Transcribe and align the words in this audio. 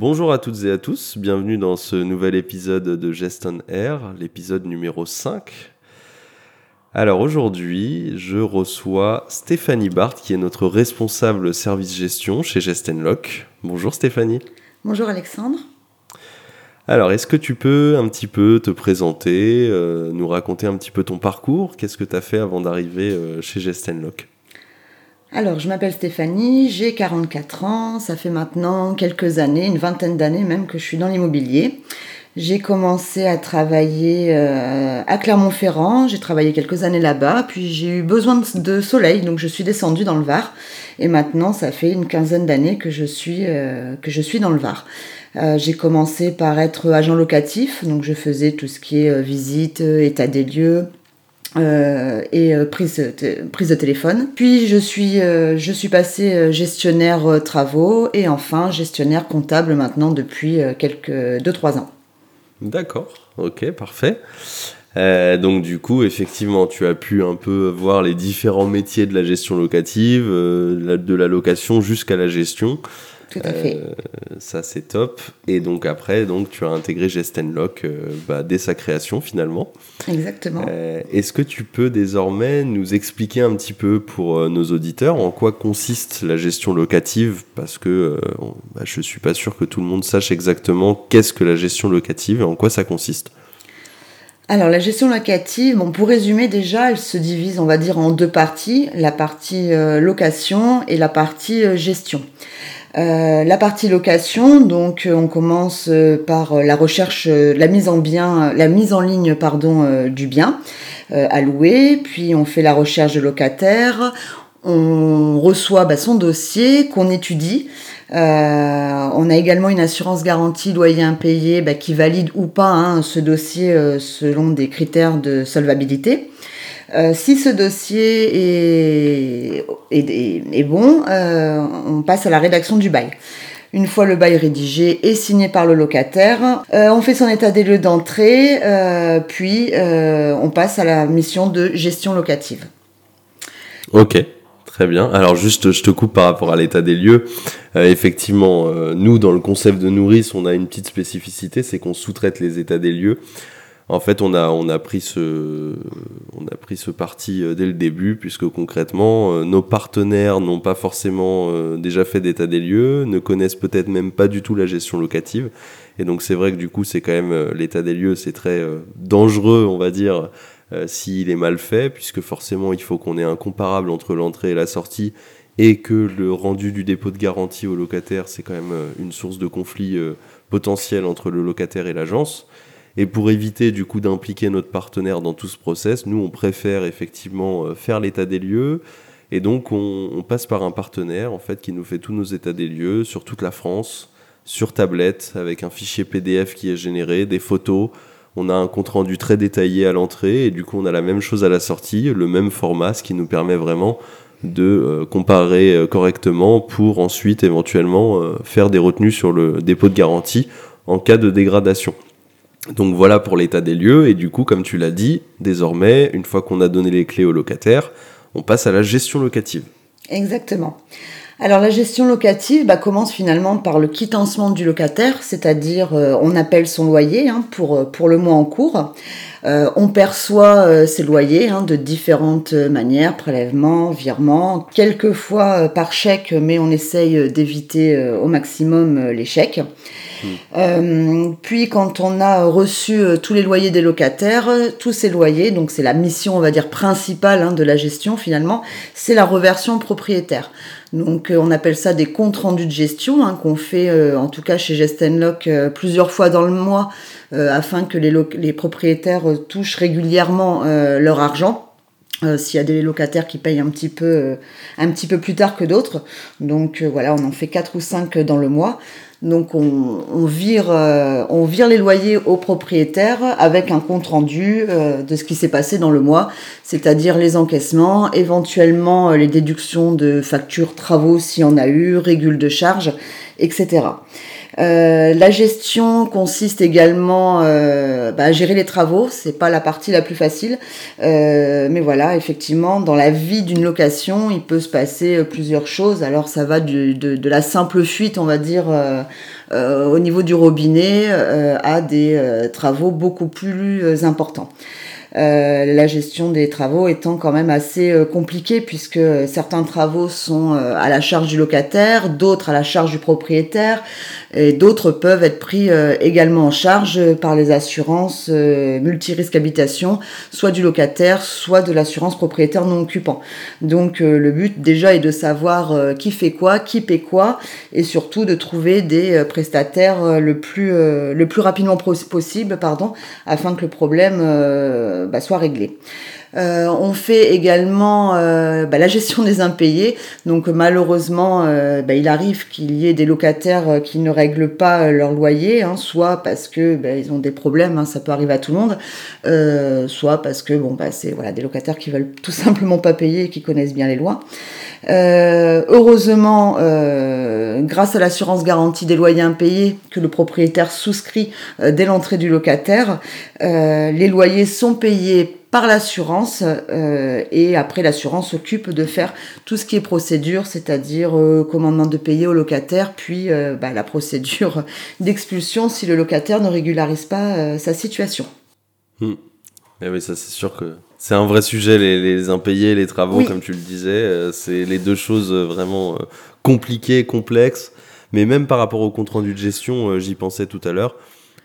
Bonjour 0.00 0.32
à 0.32 0.38
toutes 0.38 0.64
et 0.64 0.70
à 0.70 0.78
tous, 0.78 1.18
bienvenue 1.18 1.58
dans 1.58 1.76
ce 1.76 1.94
nouvel 1.94 2.34
épisode 2.34 2.84
de 2.84 3.12
Gest 3.12 3.44
on 3.44 3.58
Air, 3.68 4.14
l'épisode 4.18 4.64
numéro 4.64 5.04
5. 5.04 5.52
Alors 6.94 7.20
aujourd'hui, 7.20 8.16
je 8.16 8.38
reçois 8.38 9.26
Stéphanie 9.28 9.90
Barthes, 9.90 10.22
qui 10.22 10.32
est 10.32 10.38
notre 10.38 10.66
responsable 10.66 11.52
service 11.52 11.94
gestion 11.94 12.42
chez 12.42 12.62
Gestenlock. 12.62 13.46
Bonjour 13.62 13.92
Stéphanie. 13.92 14.38
Bonjour 14.86 15.06
Alexandre. 15.06 15.58
Alors, 16.88 17.12
est-ce 17.12 17.26
que 17.26 17.36
tu 17.36 17.54
peux 17.54 17.98
un 17.98 18.08
petit 18.08 18.26
peu 18.26 18.58
te 18.58 18.70
présenter, 18.70 19.68
euh, 19.68 20.12
nous 20.12 20.28
raconter 20.28 20.66
un 20.66 20.78
petit 20.78 20.90
peu 20.90 21.04
ton 21.04 21.18
parcours? 21.18 21.76
Qu'est-ce 21.76 21.98
que 21.98 22.04
tu 22.04 22.16
as 22.16 22.22
fait 22.22 22.38
avant 22.38 22.62
d'arriver 22.62 23.10
euh, 23.10 23.42
chez 23.42 23.60
Gestenlock 23.60 24.30
alors, 25.32 25.60
je 25.60 25.68
m'appelle 25.68 25.92
Stéphanie, 25.92 26.70
j'ai 26.70 26.92
44 26.92 27.64
ans, 27.64 28.00
ça 28.00 28.16
fait 28.16 28.30
maintenant 28.30 28.94
quelques 28.94 29.38
années, 29.38 29.64
une 29.64 29.78
vingtaine 29.78 30.16
d'années 30.16 30.42
même 30.42 30.66
que 30.66 30.76
je 30.76 30.82
suis 30.82 30.96
dans 30.96 31.06
l'immobilier. 31.06 31.80
J'ai 32.36 32.58
commencé 32.58 33.26
à 33.26 33.36
travailler 33.36 34.34
euh, 34.34 35.02
à 35.06 35.18
Clermont-Ferrand, 35.18 36.08
j'ai 36.08 36.18
travaillé 36.18 36.52
quelques 36.52 36.82
années 36.82 36.98
là-bas, 36.98 37.44
puis 37.46 37.72
j'ai 37.72 37.98
eu 37.98 38.02
besoin 38.02 38.42
de 38.56 38.80
soleil, 38.80 39.20
donc 39.20 39.38
je 39.38 39.46
suis 39.46 39.62
descendue 39.62 40.02
dans 40.02 40.16
le 40.16 40.24
Var. 40.24 40.52
Et 40.98 41.06
maintenant, 41.06 41.52
ça 41.52 41.70
fait 41.70 41.92
une 41.92 42.06
quinzaine 42.06 42.46
d'années 42.46 42.76
que, 42.76 42.90
je 42.90 43.04
suis, 43.04 43.46
euh, 43.46 43.94
que 44.02 44.10
je 44.10 44.20
suis 44.22 44.40
dans 44.40 44.50
le 44.50 44.58
Var. 44.58 44.84
Euh, 45.36 45.58
j'ai 45.58 45.74
commencé 45.74 46.32
par 46.32 46.58
être 46.58 46.90
agent 46.90 47.14
locatif, 47.14 47.84
donc 47.84 48.02
je 48.02 48.14
faisais 48.14 48.50
tout 48.50 48.66
ce 48.66 48.80
qui 48.80 49.06
est 49.06 49.22
visite, 49.22 49.80
état 49.80 50.26
des 50.26 50.42
lieux, 50.42 50.86
euh, 51.56 52.22
et 52.30 52.54
euh, 52.54 52.64
prise, 52.64 53.12
prise 53.52 53.68
de 53.70 53.74
téléphone. 53.74 54.28
Puis 54.36 54.68
je 54.68 54.76
suis, 54.76 55.20
euh, 55.20 55.58
je 55.58 55.72
suis 55.72 55.88
passée 55.88 56.52
gestionnaire 56.52 57.42
travaux 57.44 58.08
et 58.14 58.28
enfin 58.28 58.70
gestionnaire 58.70 59.26
comptable 59.26 59.74
maintenant 59.74 60.12
depuis 60.12 60.60
quelques 60.78 61.10
2-3 61.10 61.78
ans. 61.78 61.90
D'accord, 62.60 63.12
ok, 63.38 63.70
parfait. 63.72 64.20
donc 64.94 65.62
du 65.62 65.78
coup, 65.78 66.02
effectivement, 66.04 66.66
tu 66.66 66.86
as 66.86 66.94
pu 66.94 67.22
un 67.22 67.34
peu 67.34 67.68
voir 67.68 68.02
les 68.02 68.14
différents 68.14 68.66
métiers 68.66 69.06
de 69.06 69.14
la 69.14 69.24
gestion 69.24 69.56
locative, 69.56 70.26
de 70.26 71.14
la 71.14 71.26
location 71.26 71.80
jusqu'à 71.80 72.16
la 72.16 72.28
gestion. 72.28 72.78
Tout 73.30 73.40
à 73.44 73.52
fait. 73.52 73.76
Euh, 73.76 73.94
ça, 74.40 74.64
c'est 74.64 74.88
top. 74.88 75.20
Et 75.46 75.60
donc 75.60 75.86
après, 75.86 76.26
donc, 76.26 76.50
tu 76.50 76.64
as 76.64 76.68
intégré 76.68 77.08
Gestenlock 77.08 77.84
euh, 77.84 78.08
bah, 78.26 78.42
dès 78.42 78.58
sa 78.58 78.74
création 78.74 79.20
finalement. 79.20 79.72
Exactement. 80.08 80.66
Euh, 80.68 81.02
est-ce 81.12 81.32
que 81.32 81.42
tu 81.42 81.62
peux 81.62 81.90
désormais 81.90 82.64
nous 82.64 82.92
expliquer 82.92 83.42
un 83.42 83.54
petit 83.54 83.72
peu 83.72 84.00
pour 84.00 84.50
nos 84.50 84.64
auditeurs 84.64 85.16
en 85.16 85.30
quoi 85.30 85.52
consiste 85.52 86.22
la 86.22 86.36
gestion 86.36 86.74
locative? 86.74 87.44
Parce 87.54 87.78
que 87.78 88.20
bah, 88.74 88.82
je 88.84 88.98
ne 88.98 89.02
suis 89.02 89.20
pas 89.20 89.32
sûr 89.32 89.56
que 89.56 89.64
tout 89.64 89.80
le 89.80 89.86
monde 89.86 90.02
sache 90.02 90.32
exactement 90.32 91.06
qu'est-ce 91.08 91.32
que 91.32 91.44
la 91.44 91.54
gestion 91.54 91.88
locative 91.88 92.40
et 92.40 92.44
en 92.44 92.56
quoi 92.56 92.68
ça 92.68 92.82
consiste. 92.82 93.30
Alors 94.48 94.68
la 94.68 94.80
gestion 94.80 95.08
locative, 95.08 95.76
bon, 95.76 95.92
pour 95.92 96.08
résumer 96.08 96.48
déjà, 96.48 96.90
elle 96.90 96.98
se 96.98 97.16
divise, 97.16 97.60
on 97.60 97.66
va 97.66 97.78
dire, 97.78 97.98
en 97.98 98.10
deux 98.10 98.28
parties, 98.28 98.88
la 98.94 99.12
partie 99.12 99.70
location 99.70 100.82
et 100.88 100.96
la 100.96 101.08
partie 101.08 101.76
gestion. 101.76 102.22
Euh, 102.98 103.44
la 103.44 103.56
partie 103.56 103.88
location, 103.88 104.60
donc 104.60 105.06
euh, 105.06 105.14
on 105.14 105.28
commence 105.28 105.88
euh, 105.88 106.16
par 106.16 106.54
la 106.54 106.74
recherche, 106.74 107.28
la 107.28 107.68
mise 107.68 107.88
en 107.88 107.98
bien, 107.98 108.52
la 108.52 108.66
mise 108.66 108.92
en 108.92 109.00
ligne 109.00 109.36
pardon 109.36 110.08
du 110.08 110.26
bien 110.26 110.58
à 111.12 111.40
louer, 111.40 111.96
puis 111.96 112.36
on 112.36 112.44
fait 112.44 112.62
la 112.62 112.72
recherche 112.72 113.14
de 113.14 113.20
locataire, 113.20 114.12
on 114.62 115.40
reçoit 115.40 115.84
bah, 115.84 115.96
son 115.96 116.14
dossier 116.14 116.88
qu'on 116.88 117.10
étudie. 117.10 117.68
on 118.12 118.16
a 119.30 119.34
également 119.34 119.70
une 119.70 119.80
assurance 119.80 120.22
garantie 120.22 120.72
loyer 120.72 121.02
impayé 121.02 121.62
bah, 121.62 121.74
qui 121.74 121.94
valide 121.94 122.30
ou 122.36 122.46
pas 122.46 122.70
hein, 122.70 123.02
ce 123.02 123.18
dossier 123.18 123.74
selon 123.98 124.50
des 124.50 124.68
critères 124.68 125.16
de 125.16 125.44
solvabilité. 125.44 126.30
Euh, 126.94 127.12
si 127.14 127.36
ce 127.36 127.48
dossier 127.48 128.36
est, 129.90 130.64
bon, 130.64 131.02
euh, 131.08 131.64
on 131.86 132.02
passe 132.02 132.26
à 132.26 132.30
la 132.30 132.38
rédaction 132.38 132.76
du 132.76 132.90
bail. 132.90 133.10
Une 133.72 133.86
fois 133.86 134.04
le 134.04 134.16
bail 134.16 134.36
rédigé 134.36 135.08
et 135.08 135.14
signé 135.14 135.48
par 135.48 135.64
le 135.64 135.74
locataire, 135.74 136.64
euh, 136.74 136.88
on 136.88 137.02
fait 137.02 137.14
son 137.14 137.28
état 137.28 137.52
des 137.52 137.62
lieux 137.62 137.78
d'entrée, 137.78 138.60
puis 139.28 139.72
on 139.74 140.50
passe 140.50 140.80
à 140.80 140.84
la 140.84 141.06
mission 141.06 141.46
de 141.46 141.70
gestion 141.74 142.12
locative. 142.12 142.66
Ok, 143.92 144.24
très 144.66 144.88
bien. 144.88 145.08
Alors 145.12 145.36
juste, 145.36 145.70
je 145.70 145.82
te 145.84 145.90
coupe 145.90 146.12
par 146.12 146.24
rapport 146.24 146.52
à 146.52 146.56
l'état 146.56 146.82
des 146.82 146.96
lieux. 146.96 147.26
effectivement, 147.76 148.66
nous, 148.94 149.20
dans 149.20 149.30
le 149.30 149.40
concept 149.40 149.78
de 149.78 149.88
nourrice, 149.88 150.34
on 150.34 150.46
a 150.46 150.54
une 150.54 150.66
petite 150.66 150.88
spécificité, 150.88 151.62
c'est 151.62 151.78
qu'on 151.78 151.94
sous-traite 151.94 152.40
les 152.40 152.58
états 152.58 152.78
des 152.78 152.90
lieux. 152.90 153.20
En 153.90 153.98
fait, 153.98 154.22
on 154.22 154.34
a, 154.34 154.50
on 154.50 154.78
pris, 154.78 155.00
ce, 155.00 155.74
pris 156.60 156.76
ce 156.76 156.92
parti 156.92 157.42
euh, 157.42 157.54
dès 157.54 157.66
le 157.66 157.72
début, 157.72 158.14
puisque 158.14 158.46
concrètement, 158.48 159.32
euh, 159.32 159.44
nos 159.44 159.62
partenaires 159.62 160.38
n'ont 160.38 160.60
pas 160.60 160.76
forcément 160.76 161.48
euh, 161.50 161.76
déjà 161.76 162.04
fait 162.04 162.20
d'état 162.20 162.46
des 162.46 162.60
lieux, 162.60 163.02
ne 163.04 163.18
connaissent 163.18 163.56
peut-être 163.56 163.88
même 163.88 164.12
pas 164.12 164.28
du 164.28 164.42
tout 164.42 164.54
la 164.54 164.66
gestion 164.66 165.00
locative. 165.00 165.50
Et 165.98 166.04
donc, 166.04 166.22
c'est 166.22 166.36
vrai 166.36 166.52
que 166.52 166.56
du 166.56 166.68
coup, 166.68 166.84
c'est 166.84 167.00
quand 167.00 167.10
même 167.10 167.50
l'état 167.52 167.82
des 167.82 167.94
lieux, 167.94 168.14
c'est 168.14 168.32
très 168.32 168.64
dangereux, 168.94 169.66
on 169.68 169.76
va 169.76 169.90
dire, 169.90 170.30
s'il 170.86 171.28
est 171.28 171.36
mal 171.36 171.58
fait, 171.58 171.90
puisque 171.90 172.20
forcément, 172.20 172.72
il 172.72 172.80
faut 172.80 172.96
qu'on 172.96 173.18
ait 173.18 173.24
un 173.24 173.36
comparable 173.36 173.90
entre 173.90 174.14
l'entrée 174.14 174.52
et 174.52 174.54
la 174.54 174.66
sortie, 174.66 175.12
et 175.58 175.80
que 175.80 176.08
le 176.16 176.32
rendu 176.32 176.70
du 176.72 176.84
dépôt 176.84 177.10
de 177.10 177.18
garantie 177.18 177.66
au 177.66 177.74
locataire, 177.74 178.28
c'est 178.28 178.42
quand 178.42 178.54
même 178.54 178.72
une 178.98 179.12
source 179.12 179.36
de 179.36 179.48
conflit 179.48 179.98
potentiel 180.48 181.04
entre 181.04 181.30
le 181.30 181.42
locataire 181.42 181.86
et 181.86 181.92
l'agence. 181.92 182.46
Et 182.96 183.06
pour 183.06 183.30
éviter 183.30 183.72
du 183.72 183.84
coup 183.84 184.00
d'impliquer 184.00 184.50
notre 184.50 184.70
partenaire 184.70 185.20
dans 185.20 185.32
tout 185.32 185.46
ce 185.46 185.56
process, 185.56 186.06
nous 186.06 186.18
on 186.22 186.30
préfère 186.30 186.84
effectivement 186.84 187.64
euh, 187.64 187.74
faire 187.74 188.00
l'état 188.00 188.26
des 188.26 188.38
lieux. 188.38 188.82
Et 189.32 189.40
donc 189.40 189.70
on, 189.70 190.24
passe 190.26 190.46
par 190.46 190.62
un 190.64 190.72
partenaire 190.72 191.32
en 191.32 191.38
fait 191.38 191.60
qui 191.60 191.72
nous 191.72 191.84
fait 191.84 191.98
tous 191.98 192.12
nos 192.12 192.24
états 192.24 192.52
des 192.52 192.66
lieux 192.66 193.04
sur 193.04 193.24
toute 193.24 193.42
la 193.42 193.52
France, 193.52 194.10
sur 194.44 194.72
tablette, 194.72 195.32
avec 195.36 195.62
un 195.62 195.70
fichier 195.70 196.04
PDF 196.04 196.54
qui 196.54 196.68
est 196.68 196.76
généré, 196.76 197.26
des 197.26 197.38
photos. 197.38 197.90
On 198.34 198.48
a 198.48 198.54
un 198.54 198.66
compte 198.66 198.88
rendu 198.88 199.18
très 199.18 199.36
détaillé 199.36 199.86
à 199.86 199.92
l'entrée 199.92 200.46
et 200.46 200.50
du 200.50 200.64
coup 200.64 200.80
on 200.80 200.86
a 200.86 200.92
la 200.92 201.02
même 201.02 201.20
chose 201.20 201.44
à 201.44 201.48
la 201.48 201.60
sortie, 201.60 202.12
le 202.12 202.26
même 202.26 202.50
format, 202.50 202.92
ce 202.92 203.04
qui 203.04 203.14
nous 203.14 203.26
permet 203.26 203.56
vraiment 203.56 204.00
de 204.42 204.64
euh, 204.64 205.06
comparer 205.06 205.76
euh, 205.76 205.86
correctement 205.86 206.60
pour 206.60 206.98
ensuite 206.98 207.44
éventuellement 207.44 208.20
faire 208.42 208.68
des 208.68 208.78
retenues 208.78 209.12
sur 209.12 209.30
le 209.30 209.62
dépôt 209.62 209.88
de 209.88 209.94
garantie 209.94 210.48
en 210.88 210.98
cas 210.98 211.18
de 211.18 211.30
dégradation. 211.30 211.94
Donc 212.68 212.94
voilà 212.94 213.18
pour 213.18 213.36
l'état 213.36 213.60
des 213.60 213.74
lieux, 213.74 214.08
et 214.08 214.14
du 214.14 214.28
coup, 214.30 214.44
comme 214.44 214.62
tu 214.62 214.76
l'as 214.76 214.90
dit, 214.90 215.22
désormais, 215.40 216.10
une 216.12 216.24
fois 216.24 216.42
qu'on 216.42 216.60
a 216.60 216.68
donné 216.68 216.90
les 216.90 217.06
clés 217.06 217.24
au 217.24 217.32
locataire, 217.32 217.90
on 218.34 218.42
passe 218.42 218.66
à 218.66 218.72
la 218.72 218.82
gestion 218.82 219.18
locative. 219.18 219.62
Exactement. 220.10 220.76
Alors 221.42 221.60
la 221.60 221.70
gestion 221.70 222.06
locative 222.06 222.66
bah, 222.66 222.76
commence 222.76 223.12
finalement 223.12 223.56
par 223.56 223.78
le 223.78 223.88
quittancement 223.88 224.50
du 224.50 224.66
locataire, 224.66 225.22
c'est-à-dire 225.22 225.94
euh, 225.94 226.14
on 226.20 226.36
appelle 226.36 226.68
son 226.68 226.84
loyer 226.84 227.30
hein, 227.30 227.42
euh, 227.60 227.84
pour 227.84 228.08
le 228.10 228.18
mois 228.18 228.34
en 228.34 228.44
cours. 228.44 228.92
Euh, 229.44 229.70
on 229.76 229.88
perçoit 229.88 230.86
ses 230.86 231.02
loyers 231.02 231.48
hein, 231.48 231.62
de 231.62 231.76
différentes 231.76 232.52
manières, 232.52 233.16
prélèvement, 233.16 233.90
virement, 233.90 234.66
quelquefois 234.74 235.68
par 235.68 235.92
chèque, 235.92 236.34
mais 236.38 236.58
on 236.58 236.70
essaye 236.70 237.30
d'éviter 237.30 238.10
au 238.10 238.26
maximum 238.26 239.10
les 239.10 239.24
chèques. 239.24 239.60
Euh, 240.56 241.32
puis 241.42 241.68
quand 241.68 242.00
on 242.00 242.20
a 242.20 242.44
reçu 242.44 243.00
euh, 243.00 243.16
tous 243.16 243.34
les 243.34 243.42
loyers 243.42 243.70
des 243.70 243.82
locataires, 243.82 244.48
tous 244.78 244.92
ces 244.92 245.08
loyers, 245.08 245.50
donc 245.50 245.70
c'est 245.70 245.82
la 245.82 245.94
mission, 245.94 246.36
on 246.36 246.40
va 246.40 246.50
dire, 246.50 246.68
principale 246.68 247.42
hein, 247.42 247.52
de 247.52 247.62
la 247.62 247.76
gestion 247.76 248.16
finalement, 248.16 248.62
c'est 248.94 249.14
la 249.14 249.24
reversion 249.24 249.78
propriétaire. 249.78 250.50
Donc 250.92 251.30
euh, 251.30 251.36
on 251.36 251.50
appelle 251.50 251.76
ça 251.76 251.94
des 251.94 252.06
comptes 252.06 252.36
rendus 252.36 252.66
de 252.66 252.70
gestion 252.70 253.24
hein, 253.24 253.38
qu'on 253.40 253.56
fait 253.56 253.90
en 254.14 254.28
tout 254.28 254.42
cas 254.42 254.58
chez 254.58 254.74
Gestenlock 254.74 255.48
plusieurs 255.74 256.10
fois 256.10 256.30
dans 256.30 256.42
le 256.42 256.52
mois 256.52 256.90
afin 257.32 257.84
que 257.84 257.96
les, 257.96 258.12
les 258.36 258.52
propriétaires 258.52 259.22
touchent 259.48 259.76
régulièrement 259.76 260.64
leur 260.64 261.20
argent. 261.20 261.72
s'il 262.36 262.58
y 262.58 262.60
a 262.60 262.64
des 262.64 262.82
locataires 262.82 263.26
qui 263.26 263.38
payent 263.38 263.60
un 263.60 263.70
petit 263.70 263.88
peu, 263.88 264.36
un 264.78 264.90
petit 264.90 265.06
peu 265.06 265.18
plus 265.18 265.34
tard 265.34 265.56
que 265.56 265.64
d'autres. 265.64 266.04
Donc 266.40 266.82
voilà, 266.82 267.14
on 267.14 267.24
en 267.24 267.32
fait 267.32 267.46
4 267.46 267.76
ou 267.76 267.80
5 267.80 268.18
dans 268.18 268.36
le 268.36 268.48
mois. 268.48 268.80
Donc 269.22 269.54
on, 269.54 270.24
vire, 270.24 270.70
euh, 270.70 271.26
on 271.28 271.44
vire 271.44 271.68
les 271.68 271.76
loyers 271.76 272.16
aux 272.16 272.38
propriétaires 272.38 273.18
avec 273.38 273.70
un 273.70 273.78
compte 273.78 274.06
rendu 274.06 274.64
euh, 274.66 275.02
de 275.02 275.14
ce 275.14 275.24
qui 275.24 275.34
s'est 275.34 275.48
passé 275.48 275.76
dans 275.76 275.90
le 275.90 276.00
mois, 276.00 276.30
c'est-à-dire 276.64 277.18
les 277.18 277.36
encaissements, 277.36 278.10
éventuellement 278.12 279.10
euh, 279.10 279.18
les 279.18 279.26
déductions 279.26 279.92
de 279.92 280.22
factures 280.22 280.74
travaux 280.74 281.18
s'il 281.18 281.42
y 281.42 281.44
en 281.44 281.58
a 281.58 281.66
eu, 281.66 281.98
régules 281.98 282.38
de 282.38 282.48
charges, 282.48 282.94
etc. 283.38 283.82
Euh, 284.58 285.14
la 285.14 285.30
gestion 285.30 286.06
consiste 286.06 286.60
également 286.60 287.42
euh, 287.42 288.12
bah, 288.12 288.24
à 288.24 288.32
gérer 288.32 288.54
les 288.54 288.64
travaux. 288.64 289.08
C'est 289.10 289.38
pas 289.38 289.50
la 289.50 289.60
partie 289.60 289.92
la 289.92 290.02
plus 290.02 290.14
facile, 290.14 290.58
euh, 291.02 291.68
mais 291.70 291.80
voilà, 291.80 292.16
effectivement, 292.16 292.80
dans 292.80 292.94
la 292.94 293.10
vie 293.10 293.42
d'une 293.42 293.62
location, 293.62 294.30
il 294.30 294.42
peut 294.42 294.60
se 294.60 294.68
passer 294.68 295.24
plusieurs 295.24 295.66
choses. 295.66 296.02
Alors 296.02 296.28
ça 296.28 296.44
va 296.44 296.60
de, 296.60 296.92
de, 296.92 297.28
la 297.28 297.42
simple 297.42 297.84
fuite, 297.84 298.18
on 298.18 298.24
va 298.24 298.38
dire, 298.38 298.64
au 299.52 299.98
niveau 299.98 300.22
du 300.22 300.34
robinet, 300.34 301.10
à 301.10 301.80
des 301.80 302.20
travaux 302.52 302.90
beaucoup 302.90 303.28
plus 303.28 304.04
importants. 304.04 304.48
Euh, 305.16 305.64
la 305.64 305.88
gestion 305.88 306.30
des 306.30 306.48
travaux 306.48 306.86
étant 306.86 307.16
quand 307.16 307.32
même 307.32 307.50
assez 307.50 307.90
euh, 307.90 308.04
compliquée 308.04 308.60
puisque 308.60 309.00
certains 309.26 309.64
travaux 309.64 310.08
sont 310.08 310.54
euh, 310.54 310.74
à 310.76 310.88
la 310.88 311.00
charge 311.00 311.26
du 311.26 311.36
locataire, 311.36 312.10
d'autres 312.10 312.50
à 312.50 312.52
la 312.52 312.62
charge 312.62 312.92
du 312.92 312.98
propriétaire 312.98 313.82
et 314.34 314.52
d'autres 314.52 314.92
peuvent 314.92 315.24
être 315.24 315.40
pris 315.40 315.70
également 316.00 316.46
en 316.46 316.50
charge 316.52 317.14
par 317.14 317.34
les 317.34 317.50
assurances 317.50 318.28
multirisque 318.28 319.34
habitation, 319.34 319.98
soit 320.30 320.52
du 320.52 320.62
locataire, 320.62 321.22
soit 321.22 321.62
de 321.62 321.72
l'assurance 321.72 322.16
propriétaire 322.16 322.64
non 322.64 322.80
occupant. 322.80 323.20
Donc 323.60 323.98
le 323.98 324.30
but 324.30 324.62
déjà 324.62 324.94
est 324.94 325.00
de 325.00 325.10
savoir 325.10 325.96
qui 325.98 326.12
fait 326.12 326.30
quoi, 326.30 326.60
qui 326.60 326.80
paie 326.80 327.00
quoi 327.00 327.40
et 327.72 327.82
surtout 327.82 328.24
de 328.24 328.36
trouver 328.36 328.82
des 328.82 329.24
prestataires 329.28 330.20
le 330.20 330.38
plus 330.38 330.70
le 330.70 331.26
plus 331.26 331.40
rapidement 331.40 331.76
possible 331.76 332.56
pardon 332.56 332.92
afin 333.26 333.56
que 333.56 333.62
le 333.62 333.68
problème 333.68 334.20
euh, 334.99 334.99
bah, 335.06 335.20
soit 335.20 335.38
réglé. 335.38 335.78
Euh, 336.36 336.68
on 336.68 336.92
fait 336.92 337.34
également 337.34 338.14
euh, 338.14 338.64
bah, 338.64 338.78
la 338.78 338.86
gestion 338.88 339.24
des 339.24 339.40
impayés. 339.40 339.96
Donc 340.26 340.48
malheureusement, 340.48 341.44
bah, 341.86 341.94
il 341.94 342.08
arrive 342.08 342.48
qu'il 342.48 342.72
y 342.72 342.86
ait 342.86 342.94
des 342.94 343.04
locataires 343.04 343.80
qui 343.82 343.98
ne 343.98 344.10
règlent 344.10 344.50
pas 344.50 344.90
leur 344.90 345.12
loyer, 345.12 345.62
hein, 345.62 345.76
soit 345.76 346.22
parce 346.22 346.48
que 346.48 346.78
ils 346.98 347.12
ont 347.12 347.18
des 347.18 347.30
problèmes, 347.30 347.78
hein, 347.78 347.84
ça 347.84 348.00
peut 348.00 348.12
arriver 348.12 348.34
à 348.34 348.38
tout 348.38 348.52
le 348.52 348.58
monde, 348.58 348.78
soit 349.88 350.22
parce 350.22 350.42
que 350.42 350.54
bon 350.54 350.74
bah 350.74 350.90
c'est 350.90 351.12
voilà 351.12 351.32
des 351.32 351.42
locataires 351.42 351.78
qui 351.78 351.90
veulent 351.90 352.10
tout 352.22 352.32
simplement 352.32 352.78
pas 352.78 352.92
payer 352.92 353.24
et 353.24 353.30
qui 353.30 353.42
connaissent 353.42 353.74
bien 353.74 353.88
les 353.88 353.96
lois. 353.96 354.20
heureusement, 354.88 356.56
grâce 357.62 357.96
à 357.96 357.98
l'assurance 357.98 358.44
garantie 358.44 358.86
des 358.86 358.96
loyers 358.96 359.22
impayés 359.22 359.78
que 359.90 360.00
le 360.00 360.08
propriétaire 360.08 360.70
souscrit 360.70 361.32
dès 361.60 361.84
l'entrée 361.84 362.18
du 362.18 362.28
locataire, 362.28 363.00
les 363.40 364.08
loyers 364.08 364.46
sont 364.46 364.74
payés 364.74 365.39
par 365.50 365.66
l'assurance 365.66 366.44
euh, 366.44 367.24
et 367.32 367.56
après 367.56 367.82
l'assurance 367.82 368.30
s'occupe 368.30 368.70
de 368.70 368.84
faire 368.84 369.14
tout 369.44 369.56
ce 369.56 369.64
qui 369.64 369.76
est 369.76 369.80
procédure, 369.80 370.46
c'est-à-dire 370.46 371.18
euh, 371.18 371.44
commandement 371.44 371.86
de 371.86 371.96
payer 371.96 372.26
au 372.26 372.32
locataire, 372.32 372.94
puis 372.94 373.30
euh, 373.30 373.56
bah, 373.56 373.72
la 373.72 373.82
procédure 373.82 374.64
d'expulsion 375.00 375.68
si 375.68 375.86
le 375.86 375.96
locataire 375.96 376.40
ne 376.40 376.48
régularise 376.48 377.04
pas 377.04 377.58
sa 377.58 377.74
situation. 377.74 378.26
Hmm. 379.00 379.14
Eh 379.82 379.88
oui, 379.88 380.00
ça 380.00 380.14
c'est 380.14 380.30
sûr 380.30 380.56
que 380.56 380.74
c'est 380.98 381.14
un 381.14 381.26
vrai 381.26 381.42
sujet, 381.42 381.78
les, 381.78 382.28
impayés, 382.28 382.74
les 382.74 382.86
travaux, 382.86 383.24
comme 383.24 383.40
tu 383.40 383.52
le 383.52 383.58
disais, 383.58 384.30
c'est 384.32 384.66
les 384.66 384.78
deux 384.78 384.94
choses 384.94 385.32
vraiment 385.32 385.96
compliquées, 386.42 387.06
complexes. 387.06 387.72
Mais 388.12 388.26
même 388.26 388.46
par 388.46 388.58
rapport 388.58 388.80
au 388.80 388.90
compte 388.90 389.08
rendu 389.08 389.32
de 389.32 389.38
gestion, 389.38 389.98
j'y 389.98 390.14
pensais 390.14 390.44
tout 390.44 390.60
à 390.64 390.72
l'heure. 390.72 390.96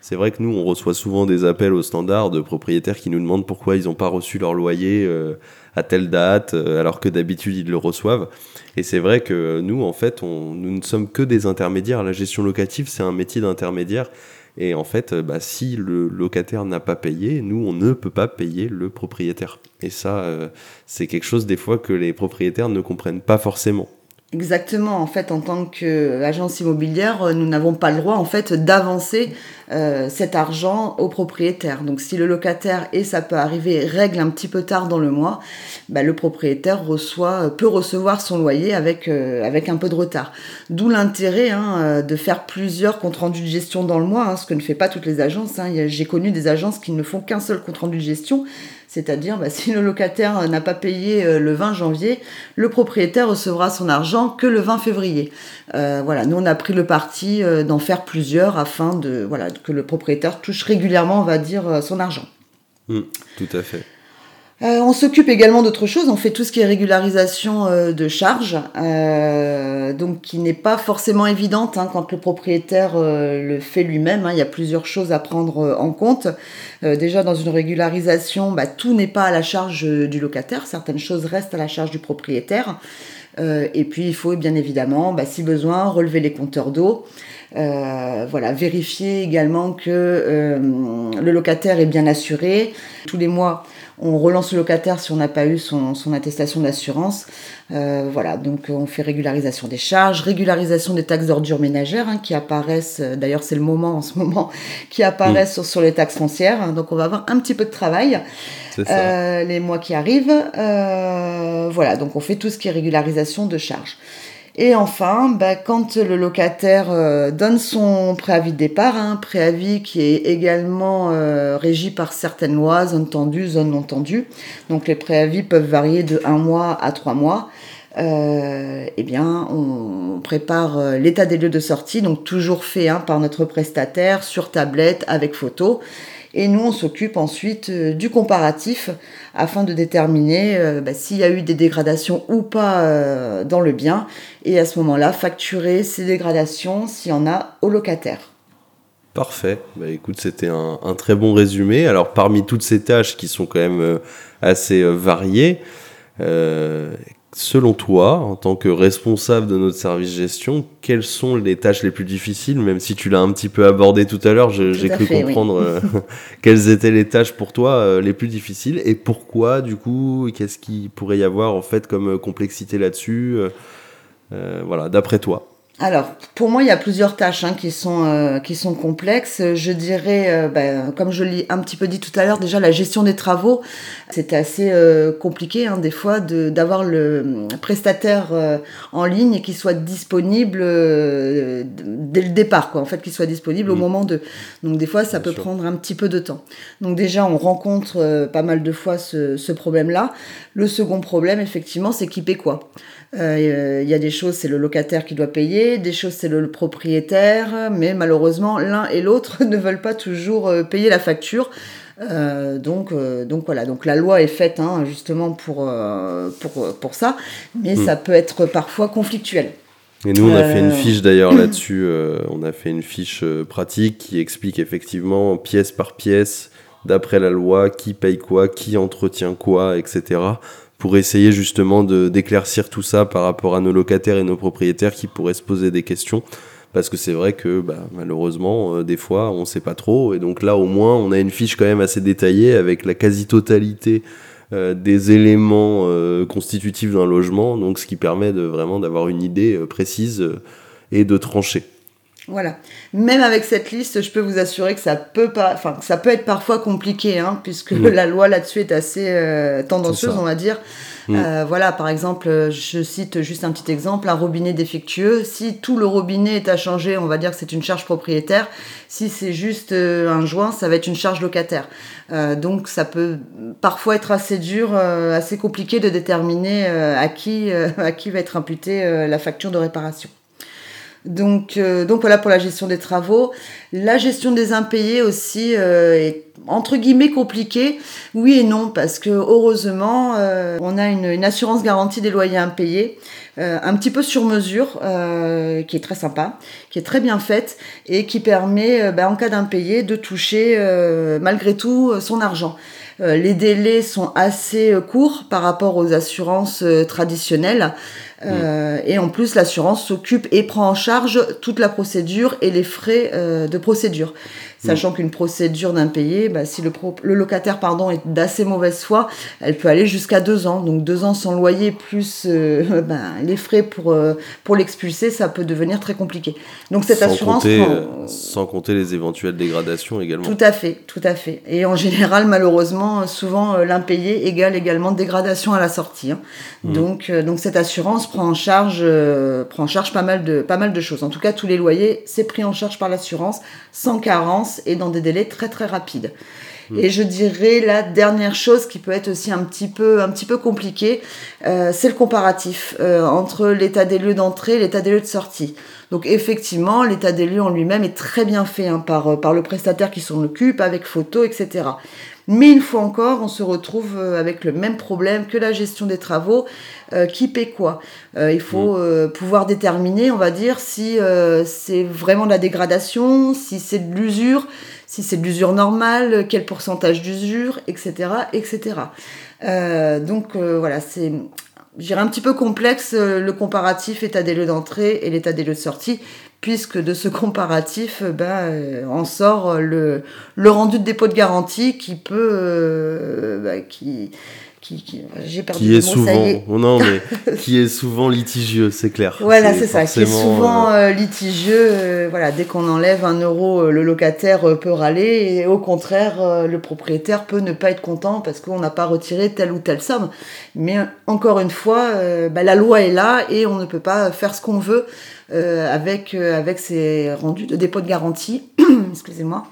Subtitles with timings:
[0.08, 3.20] C'est vrai que nous, on reçoit souvent des appels au standard de propriétaires qui nous
[3.20, 5.40] demandent pourquoi ils n'ont pas reçu leur loyer euh,
[5.76, 8.30] à telle date, euh, alors que d'habitude ils le reçoivent.
[8.78, 12.04] Et c'est vrai que nous, en fait, nous ne sommes que des intermédiaires.
[12.04, 14.12] La gestion locative, c'est un métier d'intermédiaire.
[14.60, 18.12] Et en fait, euh, bah, si le locataire n'a pas payé, nous, on ne peut
[18.12, 19.58] pas payer le propriétaire.
[19.82, 20.52] Et ça,
[20.86, 23.90] c'est quelque chose des fois que les propriétaires ne comprennent pas forcément.
[24.36, 24.98] Exactement.
[24.98, 29.34] En fait, en tant qu'agence immobilière, euh, nous n'avons pas le droit en fait d'avancer
[29.72, 31.84] euh, cet argent au propriétaire.
[31.84, 35.10] Donc, si le locataire et ça peut arriver règle un petit peu tard dans le
[35.10, 35.40] mois,
[35.88, 40.34] bah, le propriétaire reçoit peut recevoir son loyer avec euh, avec un peu de retard.
[40.70, 44.46] D'où l'intérêt hein, de faire plusieurs comptes rendus de gestion dans le mois, hein, ce
[44.46, 45.60] que ne fait pas toutes les agences.
[45.60, 45.88] Hein.
[45.88, 48.44] J'ai connu des agences qui ne font qu'un seul compte rendu de gestion
[48.96, 52.20] c'est-à-dire, bah, si le locataire n'a pas payé euh, le 20 janvier,
[52.56, 55.34] le propriétaire recevra son argent que le 20 février.
[55.74, 59.52] Euh, voilà, nous on a pris le parti euh, d'en faire plusieurs afin de voilà
[59.52, 62.26] que le propriétaire touche régulièrement, on va dire, son argent.
[62.88, 63.02] Mmh,
[63.38, 63.84] tout à fait.
[64.62, 66.08] Euh, on s'occupe également d'autres choses.
[66.08, 70.78] On fait tout ce qui est régularisation euh, de charges, euh, donc qui n'est pas
[70.78, 74.26] forcément évidente hein, quand le propriétaire le fait lui-même.
[74.26, 74.32] Hein.
[74.32, 76.28] Il y a plusieurs choses à prendre en compte.
[76.82, 80.66] déjà dans une régularisation, bah, tout n'est pas à la charge du locataire.
[80.68, 82.80] Certaines choses restent à la charge du propriétaire.
[83.38, 87.06] et puis il faut bien évidemment, bah, si besoin, relever les compteurs d'eau.
[87.54, 90.60] voilà, vérifier également que
[91.22, 92.74] le locataire est bien assuré.
[93.08, 93.64] Tous les mois,
[93.98, 97.28] on relance le locataire si on n'a pas eu son, attestation d'assurance.
[97.72, 102.34] Euh, voilà, donc on fait régularisation des charges, régularisation des taxes d'ordures ménagères hein, qui
[102.34, 104.52] apparaissent, euh, d'ailleurs c'est le moment en ce moment,
[104.90, 106.74] qui apparaissent sur, les taxes foncières.
[106.74, 108.20] donc on va avoir un petit peu de travail
[108.78, 110.34] euh, les mois qui arrivent.
[110.54, 113.98] voilà, donc on fait tout ce qui est régularisation de charges.
[114.58, 119.84] Et enfin, bah, quand le locataire euh, donne son préavis de départ, un hein, préavis
[119.84, 124.28] qui est également euh, régi par certaines lois, zone tendue, zone non tendue,
[124.70, 127.50] donc les préavis peuvent varier de un mois à trois mois,
[127.98, 133.20] euh, eh bien, on prépare l'état des lieux de sortie, donc toujours fait hein, par
[133.20, 135.82] notre prestataire sur tablette avec photo.
[136.38, 138.90] Et nous, on s'occupe ensuite euh, du comparatif
[139.34, 143.62] afin de déterminer euh, bah, s'il y a eu des dégradations ou pas euh, dans
[143.62, 144.06] le bien.
[144.44, 148.20] Et à ce moment-là, facturer ces dégradations s'il y en a au locataire.
[149.14, 149.60] Parfait.
[149.78, 151.88] Bah, écoute, c'était un, très bon résumé.
[151.88, 154.00] Alors, parmi toutes ces tâches qui sont quand même
[154.42, 155.62] assez variées,
[157.36, 161.92] selon toi, en tant que responsable de notre service gestion, quelles sont les tâches les
[161.92, 165.06] plus difficiles Même si tu l'as un petit peu abordé tout à l'heure, j'ai cru
[165.06, 165.80] comprendre euh,
[166.42, 170.58] quelles étaient les tâches pour toi euh, les plus difficiles et pourquoi, du coup, qu'est-ce
[170.58, 173.38] qu'il pourrait y avoir en fait comme euh, complexité là-dessus
[174.32, 175.55] Voilà, d'après toi.
[175.78, 179.42] Alors, pour moi, il y a plusieurs tâches hein, qui, sont, euh, qui sont complexes.
[179.56, 182.62] Je dirais, euh, ben, comme je l'ai un petit peu dit tout à l'heure, déjà
[182.62, 183.62] la gestion des travaux,
[184.10, 188.28] c'est assez euh, compliqué hein, des fois d'avoir le prestataire
[188.94, 192.80] en ligne qui soit disponible dès le départ, quoi.
[192.80, 193.80] En fait, qu'il soit disponible au mmh.
[193.80, 194.22] moment de.
[194.64, 196.42] Donc des fois, ça peut prendre un petit peu de temps.
[196.80, 200.14] Donc déjà, on rencontre pas mal de fois ce, ce problème-là.
[200.56, 202.72] Le second problème, effectivement, c'est qui paie quoi?
[203.14, 206.52] Il y a des choses, c'est le locataire qui doit payer des choses c'est le
[206.52, 211.50] propriétaire, mais malheureusement l'un et l'autre ne veulent pas toujours euh, payer la facture.
[212.02, 215.72] Euh, donc, euh, donc voilà, donc la loi est faite hein, justement pour,
[216.40, 217.16] pour, pour ça,
[217.62, 217.86] mais hmm.
[217.86, 219.52] ça peut être parfois conflictuel.
[220.06, 221.88] Et nous, on a fait une fiche d'ailleurs là-dessus,
[222.30, 226.52] on a fait une fiche pratique qui explique effectivement pièce par pièce,
[226.86, 230.20] d'après la loi, qui paye quoi, qui entretient quoi, etc
[230.78, 235.08] pour essayer justement d'éclaircir tout ça par rapport à nos locataires et nos propriétaires qui
[235.08, 236.22] pourraient se poser des questions.
[236.74, 240.14] Parce que c'est vrai que bah, malheureusement, euh, des fois, on ne sait pas trop.
[240.14, 242.94] Et donc là, au moins, on a une fiche quand même assez détaillée avec la
[242.94, 244.04] quasi-totalité
[244.52, 247.56] euh, des éléments euh, constitutifs d'un logement.
[247.58, 250.30] Donc ce qui permet de, vraiment d'avoir une idée précise
[250.92, 251.64] et de trancher.
[252.28, 252.58] Voilà.
[252.94, 256.10] Même avec cette liste, je peux vous assurer que ça peut pas, enfin, ça peut
[256.10, 257.88] être parfois compliqué, hein, puisque mm.
[257.90, 260.60] la loi là-dessus est assez euh, tendancieuse, on va dire.
[261.08, 261.16] Mm.
[261.16, 265.24] Euh, voilà, par exemple, je cite juste un petit exemple, un robinet défectueux.
[265.24, 268.48] Si tout le robinet est à changer, on va dire que c'est une charge propriétaire.
[268.88, 271.68] Si c'est juste euh, un joint, ça va être une charge locataire.
[272.10, 273.18] donc ça peut
[273.62, 279.08] parfois être assez dur, assez compliqué de déterminer à qui à qui va être imputée
[279.08, 280.10] la facture de réparation.
[281.06, 283.32] Donc, euh, donc voilà pour la gestion des travaux.
[283.72, 287.80] La gestion des impayés aussi euh, est entre guillemets compliquée.
[288.14, 293.00] Oui et non, parce que heureusement, euh, on a une, assurance garantie des loyers impayés,
[293.38, 294.80] un petit peu sur mesure,
[295.68, 296.38] qui est très sympa,
[296.70, 297.58] qui est très bien faite
[297.88, 300.58] et qui permet, ben, en cas d'impayé, de toucher
[301.20, 302.56] malgré tout son argent.
[303.00, 307.74] les délais sont assez courts par rapport aux assurances traditionnelles.
[308.24, 312.64] Euh, et en plus, l'assurance s'occupe et prend en charge toute la procédure et les
[312.64, 314.14] frais euh, de procédure.
[314.66, 316.72] Sachant qu'une procédure d'impayé, bah, si le,
[317.04, 319.08] le, locataire pardon, est d'assez mauvaise foi,
[319.40, 320.62] elle peut aller jusqu'à deux ans.
[320.62, 325.30] Donc deux ans sans loyer plus euh, ben, les frais pour, euh, pour l'expulser, ça
[325.30, 326.36] peut devenir très compliqué.
[326.72, 327.44] Donc cette sans assurance...
[327.44, 327.64] Compter,
[328.08, 330.26] sans compter les éventuelles dégradations également.
[330.26, 331.42] Tout à fait, tout à fait.
[331.48, 336.12] Et en général, malheureusement, souvent l'impayé égale également dégradation à la sortie.
[336.12, 336.20] Hein.
[336.64, 336.74] Mmh.
[336.74, 338.86] Donc, donc cette assurance prend en charge,
[339.50, 341.04] prend en charge pas, mal de, pas mal de choses.
[341.04, 343.40] En tout cas, tous les loyers, c'est pris en charge par l'assurance
[343.72, 346.12] sans carence et dans des délais très très rapides.
[346.70, 346.80] Hmm.
[346.80, 350.26] Et je dirais la dernière chose qui peut être aussi un petit peu, un petit
[350.26, 351.02] peu compliquée,
[351.46, 355.06] euh, c'est le comparatif euh, entre l'état des lieux d'entrée et l'état des lieux de
[355.06, 355.56] sortie.
[355.92, 359.34] Donc effectivement, l'état des lieux en lui-même est très bien fait hein, par, euh, par
[359.34, 361.66] le prestataire qui s'en occupe, avec photos, etc.
[362.28, 365.98] Mais une fois encore, on se retrouve avec le même problème que la gestion des
[365.98, 366.46] travaux.
[367.14, 367.80] qui paie quoi
[368.18, 369.12] Il faut hmm.
[369.12, 370.98] pouvoir déterminer, on va dire, si
[371.46, 374.48] c'est vraiment de la dégradation, si c'est de l'usure,
[374.88, 378.10] si c'est de l'usure normale, quel pourcentage d'usure, etc.
[378.34, 378.76] etc.
[379.44, 381.12] Euh, donc euh, voilà, c'est
[381.92, 385.54] un petit peu complexe euh, le comparatif état des lieux d'entrée et l'état des lieux
[385.54, 386.00] de sortie,
[386.42, 390.04] puisque de ce comparatif, ben, en sort le,
[390.36, 394.12] le rendu de dépôt de garantie qui peut, ben, qui,
[394.68, 399.18] qui, j'ai perdu qui est souvent non mais qui est souvent litigieux c'est clair.
[399.22, 403.20] Voilà c'est ça qui est souvent euh, euh, litigieux euh, voilà dès qu'on enlève un
[403.20, 408.22] euro le locataire peut râler et au contraire le propriétaire peut ne pas être content
[408.22, 410.10] parce qu'on n'a pas retiré telle ou telle somme.
[410.56, 411.92] Mais encore une fois
[412.32, 414.88] bah, la loi est là et on ne peut pas faire ce qu'on veut
[415.32, 418.50] avec avec ces rendus de dépôt de garantie.
[418.92, 419.44] Excusez-moi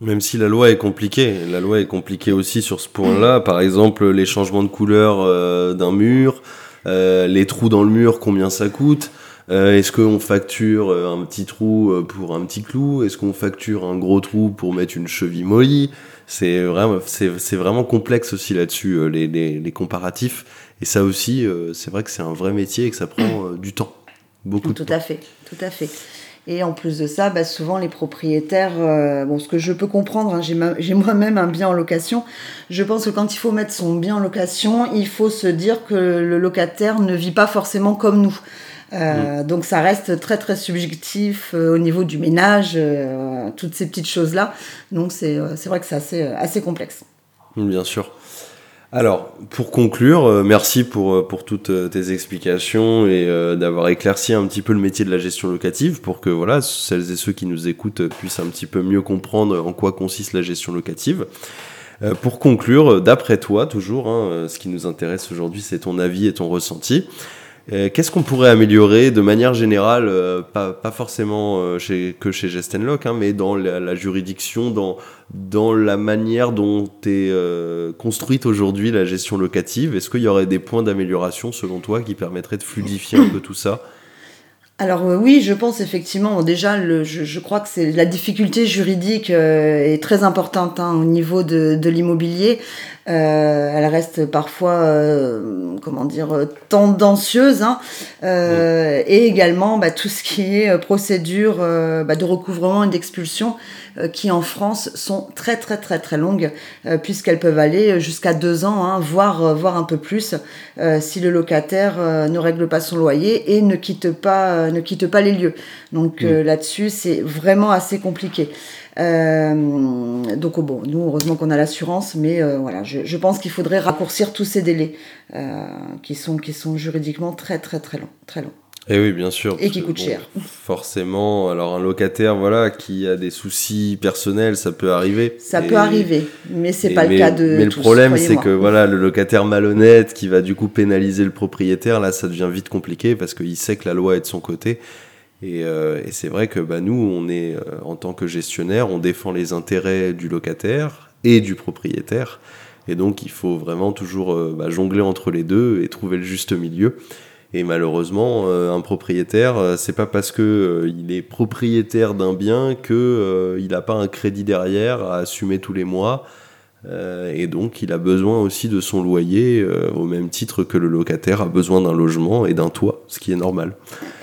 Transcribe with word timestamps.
même 0.00 0.20
si 0.20 0.36
la 0.36 0.48
loi 0.48 0.70
est 0.70 0.76
compliquée, 0.76 1.34
la 1.50 1.60
loi 1.60 1.80
est 1.80 1.86
compliquée 1.86 2.32
aussi 2.32 2.60
sur 2.60 2.80
ce 2.80 2.88
point-là. 2.88 3.40
Par 3.40 3.60
exemple, 3.60 4.08
les 4.10 4.26
changements 4.26 4.62
de 4.62 4.68
couleur 4.68 5.20
euh, 5.20 5.72
d'un 5.74 5.92
mur, 5.92 6.42
euh, 6.86 7.26
les 7.26 7.46
trous 7.46 7.68
dans 7.68 7.82
le 7.82 7.90
mur, 7.90 8.20
combien 8.20 8.50
ça 8.50 8.68
coûte. 8.68 9.10
Euh, 9.48 9.78
est-ce 9.78 9.92
qu'on 9.92 10.18
facture 10.18 10.90
un 10.90 11.24
petit 11.24 11.46
trou 11.46 12.04
pour 12.08 12.34
un 12.34 12.44
petit 12.44 12.62
clou 12.62 13.04
Est-ce 13.04 13.16
qu'on 13.16 13.32
facture 13.32 13.84
un 13.84 13.96
gros 13.96 14.20
trou 14.20 14.50
pour 14.50 14.74
mettre 14.74 14.96
une 14.96 15.08
cheville 15.08 15.44
mollie? 15.44 15.90
C'est 16.26 16.64
vraiment, 16.64 16.98
c'est, 17.06 17.56
vraiment 17.56 17.84
complexe 17.84 18.32
aussi 18.32 18.52
là-dessus, 18.52 19.08
les, 19.08 19.28
les, 19.28 19.60
les, 19.60 19.72
comparatifs. 19.72 20.44
Et 20.82 20.84
ça 20.84 21.04
aussi, 21.04 21.46
c'est 21.72 21.90
vrai 21.90 22.02
que 22.02 22.10
c'est 22.10 22.22
un 22.22 22.32
vrai 22.32 22.52
métier 22.52 22.86
et 22.86 22.90
que 22.90 22.96
ça 22.96 23.06
prend 23.06 23.52
du 23.52 23.72
temps. 23.72 23.94
Beaucoup 24.44 24.72
tout 24.72 24.82
de 24.82 24.88
temps. 24.88 24.94
à 24.94 25.00
fait, 25.00 25.20
tout 25.48 25.56
à 25.60 25.70
fait. 25.70 25.88
Et 26.48 26.62
en 26.62 26.72
plus 26.72 26.98
de 26.98 27.06
ça, 27.06 27.28
bah, 27.30 27.42
souvent 27.42 27.76
les 27.76 27.88
propriétaires, 27.88 28.78
euh, 28.78 29.24
bon, 29.24 29.38
ce 29.38 29.48
que 29.48 29.58
je 29.58 29.72
peux 29.72 29.88
comprendre, 29.88 30.34
hein, 30.34 30.40
j'ai 30.42 30.94
moi-même 30.94 31.38
un 31.38 31.48
bien 31.48 31.68
en 31.68 31.72
location, 31.72 32.24
je 32.70 32.84
pense 32.84 33.04
que 33.04 33.10
quand 33.10 33.34
il 33.34 33.38
faut 33.38 33.50
mettre 33.50 33.72
son 33.72 33.96
bien 33.96 34.16
en 34.16 34.20
location, 34.20 34.92
il 34.94 35.08
faut 35.08 35.28
se 35.28 35.48
dire 35.48 35.84
que 35.86 35.94
le 35.94 36.38
locataire 36.38 37.00
ne 37.00 37.14
vit 37.14 37.32
pas 37.32 37.48
forcément 37.48 37.94
comme 37.94 38.22
nous. 38.22 38.38
Euh, 38.92 39.42
mm. 39.42 39.46
Donc 39.46 39.64
ça 39.64 39.80
reste 39.80 40.20
très 40.20 40.38
très 40.38 40.54
subjectif 40.54 41.50
euh, 41.54 41.74
au 41.74 41.78
niveau 41.78 42.04
du 42.04 42.18
ménage, 42.18 42.78
toutes 43.56 43.74
ces 43.74 43.86
petites 43.88 44.08
choses-là. 44.08 44.54
Donc 44.92 45.10
c'est 45.10 45.38
vrai 45.66 45.80
que 45.80 45.86
c'est 45.86 45.96
assez, 45.96 46.22
assez 46.22 46.62
complexe. 46.62 47.02
Bien 47.56 47.82
sûr. 47.82 48.12
Alors, 48.92 49.32
pour 49.50 49.72
conclure, 49.72 50.26
euh, 50.26 50.42
merci 50.44 50.84
pour, 50.84 51.14
euh, 51.14 51.26
pour 51.26 51.44
toutes 51.44 51.70
euh, 51.70 51.88
tes 51.88 52.12
explications 52.12 53.08
et 53.08 53.26
d'avoir 53.58 53.88
éclairci 53.88 54.32
un 54.32 54.46
petit 54.46 54.62
peu 54.62 54.72
le 54.72 54.78
métier 54.78 55.04
de 55.04 55.10
la 55.10 55.18
gestion 55.18 55.50
locative 55.50 56.00
pour 56.00 56.20
que 56.20 56.30
voilà, 56.30 56.60
celles 56.62 57.10
et 57.10 57.16
ceux 57.16 57.32
qui 57.32 57.46
nous 57.46 57.66
écoutent 57.66 58.06
puissent 58.08 58.38
un 58.38 58.46
petit 58.46 58.66
peu 58.66 58.82
mieux 58.82 59.02
comprendre 59.02 59.66
en 59.66 59.72
quoi 59.72 59.92
consiste 59.92 60.32
la 60.32 60.42
gestion 60.42 60.72
locative. 60.72 61.26
pour 62.20 62.38
conclure, 62.38 63.00
d'après 63.00 63.38
toi, 63.38 63.66
toujours, 63.66 64.08
hein, 64.08 64.46
ce 64.48 64.58
qui 64.58 64.68
nous 64.68 64.86
intéresse 64.86 65.32
aujourd'hui, 65.32 65.62
c'est 65.62 65.80
ton 65.80 65.98
avis 65.98 66.26
et 66.26 66.34
ton 66.34 66.48
ressenti. 66.48 67.06
Euh, 67.72 67.88
qu'est-ce 67.92 68.12
qu'on 68.12 68.22
pourrait 68.22 68.50
améliorer 68.50 69.10
de 69.10 69.20
manière 69.20 69.52
générale, 69.52 70.06
euh, 70.08 70.40
pas, 70.40 70.78
forcément 70.92 71.58
euh, 71.58 72.12
que 72.20 72.30
chez 72.30 72.48
Gestenlock, 72.48 73.06
hein, 73.06 73.14
mais 73.18 73.32
dans 73.32 73.56
la, 73.56 73.94
juridiction, 73.96 74.70
dans, 74.70 74.98
dans 75.34 75.74
la 75.74 75.96
manière 75.96 76.52
dont 76.52 76.88
est 77.06 77.32
construite 77.98 78.46
aujourd'hui 78.46 78.92
la 78.92 79.04
gestion 79.04 79.36
locative? 79.36 79.96
Est-ce 79.96 80.10
qu'il 80.10 80.22
y 80.22 80.28
aurait 80.28 80.46
des 80.46 80.60
points 80.60 80.84
d'amélioration 80.84 81.50
selon 81.50 81.80
toi 81.80 82.02
qui 82.02 82.14
permettraient 82.14 82.58
de 82.58 82.62
fluidifier 82.62 83.18
un 83.18 83.28
peu 83.28 83.40
tout 83.40 83.54
ça? 83.54 83.82
Alors 84.78 85.04
oui, 85.04 85.40
je 85.40 85.54
pense 85.54 85.80
effectivement, 85.80 86.42
déjà, 86.42 87.02
je, 87.02 87.40
crois 87.40 87.60
que 87.60 87.68
c'est 87.68 87.92
la 87.92 88.04
difficulté 88.04 88.66
juridique 88.66 89.30
est 89.30 90.02
très 90.02 90.22
importante 90.22 90.78
hein, 90.78 90.94
au 90.94 91.04
niveau 91.04 91.42
de, 91.42 91.76
de 91.80 91.88
l'immobilier. 91.88 92.60
Euh, 93.08 93.70
elle 93.72 93.86
reste 93.86 94.26
parfois, 94.26 94.72
euh, 94.72 95.76
comment 95.80 96.04
dire, 96.04 96.48
tendancieuse. 96.68 97.62
Hein. 97.62 97.78
Euh, 98.24 99.02
et 99.06 99.26
également 99.26 99.78
bah, 99.78 99.90
tout 99.90 100.08
ce 100.08 100.22
qui 100.22 100.60
est 100.60 100.78
procédure 100.78 101.56
bah, 101.58 102.16
de 102.16 102.24
recouvrement 102.24 102.84
et 102.84 102.88
d'expulsion 102.88 103.56
qui 104.12 104.30
en 104.30 104.42
France 104.42 104.90
sont 104.94 105.26
très 105.34 105.56
très 105.56 105.78
très 105.78 105.98
très 105.98 106.18
longues 106.18 106.50
puisqu'elles 107.02 107.38
peuvent 107.38 107.58
aller 107.58 107.98
jusqu'à 107.98 108.34
deux 108.34 108.66
ans, 108.66 108.84
hein, 108.84 109.00
voire, 109.00 109.54
voire 109.54 109.78
un 109.78 109.84
peu 109.84 109.96
plus 109.96 110.34
si 111.00 111.20
le 111.20 111.30
locataire 111.30 111.94
ne 111.98 112.38
règle 112.38 112.68
pas 112.68 112.80
son 112.80 112.98
loyer 112.98 113.56
et 113.56 113.62
ne 113.62 113.74
quitte 113.74 114.12
pas, 114.12 114.70
ne 114.70 114.80
quitte 114.80 115.06
pas 115.06 115.22
les 115.22 115.32
lieux. 115.32 115.54
Donc 115.92 116.20
là-dessus, 116.20 116.90
c'est 116.90 117.22
vraiment 117.22 117.70
assez 117.70 117.98
compliqué. 117.98 118.50
Euh, 118.98 120.36
donc 120.36 120.58
bon, 120.60 120.82
nous 120.86 121.02
heureusement 121.04 121.36
qu'on 121.36 121.50
a 121.50 121.56
l'assurance, 121.56 122.14
mais 122.14 122.42
euh, 122.42 122.58
voilà, 122.58 122.82
je, 122.82 122.95
je, 123.04 123.16
pense 123.16 123.38
qu'il 123.38 123.50
faudrait 123.50 123.78
raccourcir 123.78 124.32
tous 124.32 124.44
ces 124.44 124.62
délais 124.62 124.94
euh, 125.34 125.66
qui 126.02 126.14
sont 126.14 126.36
qui 126.36 126.52
sont 126.52 126.76
juridiquement 126.76 127.32
très 127.32 127.58
très 127.58 127.80
très 127.80 127.98
longs, 127.98 128.08
très 128.26 128.42
longs. 128.42 128.52
Et 128.88 128.94
eh 128.94 129.00
oui, 129.00 129.12
bien 129.12 129.32
sûr. 129.32 129.56
Et 129.58 129.68
qui 129.68 129.82
coûtent 129.82 129.98
cher. 129.98 130.20
Forcément, 130.40 131.50
alors 131.50 131.74
un 131.74 131.80
locataire, 131.80 132.36
voilà, 132.36 132.70
qui 132.70 133.08
a 133.08 133.16
des 133.16 133.30
soucis 133.30 133.98
personnels, 134.00 134.56
ça 134.56 134.70
peut 134.70 134.92
arriver. 134.92 135.34
Ça 135.40 135.60
peut 135.60 135.74
arriver, 135.74 136.24
mais 136.50 136.70
c'est 136.70 136.90
pas 136.90 137.04
le 137.04 137.18
cas 137.18 137.32
de. 137.32 137.56
Mais 137.58 137.64
le 137.64 137.70
problème, 137.70 138.16
c'est 138.16 138.36
que 138.36 138.48
voilà, 138.48 138.86
le 138.86 138.96
locataire 138.96 139.44
malhonnête 139.44 140.14
qui 140.14 140.28
va 140.28 140.40
du 140.40 140.54
coup 140.54 140.68
pénaliser 140.68 141.24
le 141.24 141.32
propriétaire, 141.32 141.98
là, 141.98 142.12
ça 142.12 142.28
devient 142.28 142.48
vite 142.52 142.68
compliqué 142.68 143.16
parce 143.16 143.34
qu'il 143.34 143.56
sait 143.56 143.74
que 143.74 143.88
la 143.88 143.94
loi 143.94 144.16
est 144.16 144.20
de 144.20 144.26
son 144.26 144.38
côté 144.38 144.78
euh, 145.44 146.02
et, 146.04 146.12
c'est 146.12 146.28
vrai 146.28 146.48
que 146.48 146.60
bah, 146.60 146.80
nous, 146.80 146.94
on 146.94 147.28
est 147.28 147.54
euh, 147.54 147.60
en 147.82 147.96
tant 147.96 148.14
que 148.14 148.26
gestionnaire, 148.26 148.90
on 148.90 148.98
défend 148.98 149.32
les 149.32 149.52
intérêts 149.52 150.12
du 150.12 150.28
locataire 150.28 151.10
et 151.24 151.40
du 151.40 151.54
propriétaire. 151.54 152.40
Et 152.88 152.94
donc, 152.94 153.22
il 153.22 153.30
faut 153.30 153.56
vraiment 153.56 153.92
toujours 153.92 154.32
euh, 154.32 154.54
bah, 154.56 154.70
jongler 154.70 155.00
entre 155.00 155.30
les 155.30 155.44
deux 155.44 155.82
et 155.82 155.88
trouver 155.88 156.16
le 156.16 156.22
juste 156.22 156.52
milieu. 156.52 156.96
Et 157.54 157.62
malheureusement, 157.62 158.50
un 158.50 158.80
propriétaire, 158.80 159.78
c'est 159.78 159.94
pas 159.94 160.04
parce 160.04 160.32
que 160.32 160.92
il 160.94 161.12
est 161.12 161.22
propriétaire 161.22 162.12
d'un 162.12 162.34
bien 162.34 162.74
que 162.74 163.56
il 163.58 163.68
n'a 163.68 163.80
pas 163.80 163.94
un 163.94 164.08
crédit 164.08 164.42
derrière 164.42 165.02
à 165.04 165.18
assumer 165.18 165.60
tous 165.60 165.72
les 165.72 165.84
mois. 165.84 166.26
Euh, 166.88 167.32
et 167.34 167.46
donc, 167.46 167.82
il 167.82 167.92
a 167.92 167.98
besoin 167.98 168.40
aussi 168.40 168.68
de 168.68 168.80
son 168.80 169.02
loyer 169.02 169.60
euh, 169.60 169.90
au 169.94 170.04
même 170.04 170.28
titre 170.28 170.62
que 170.62 170.78
le 170.78 170.88
locataire 170.88 171.40
a 171.40 171.46
besoin 171.46 171.80
d'un 171.80 171.92
logement 171.92 172.46
et 172.46 172.54
d'un 172.54 172.68
toit, 172.68 173.02
ce 173.08 173.18
qui 173.18 173.32
est 173.32 173.36
normal. 173.36 173.72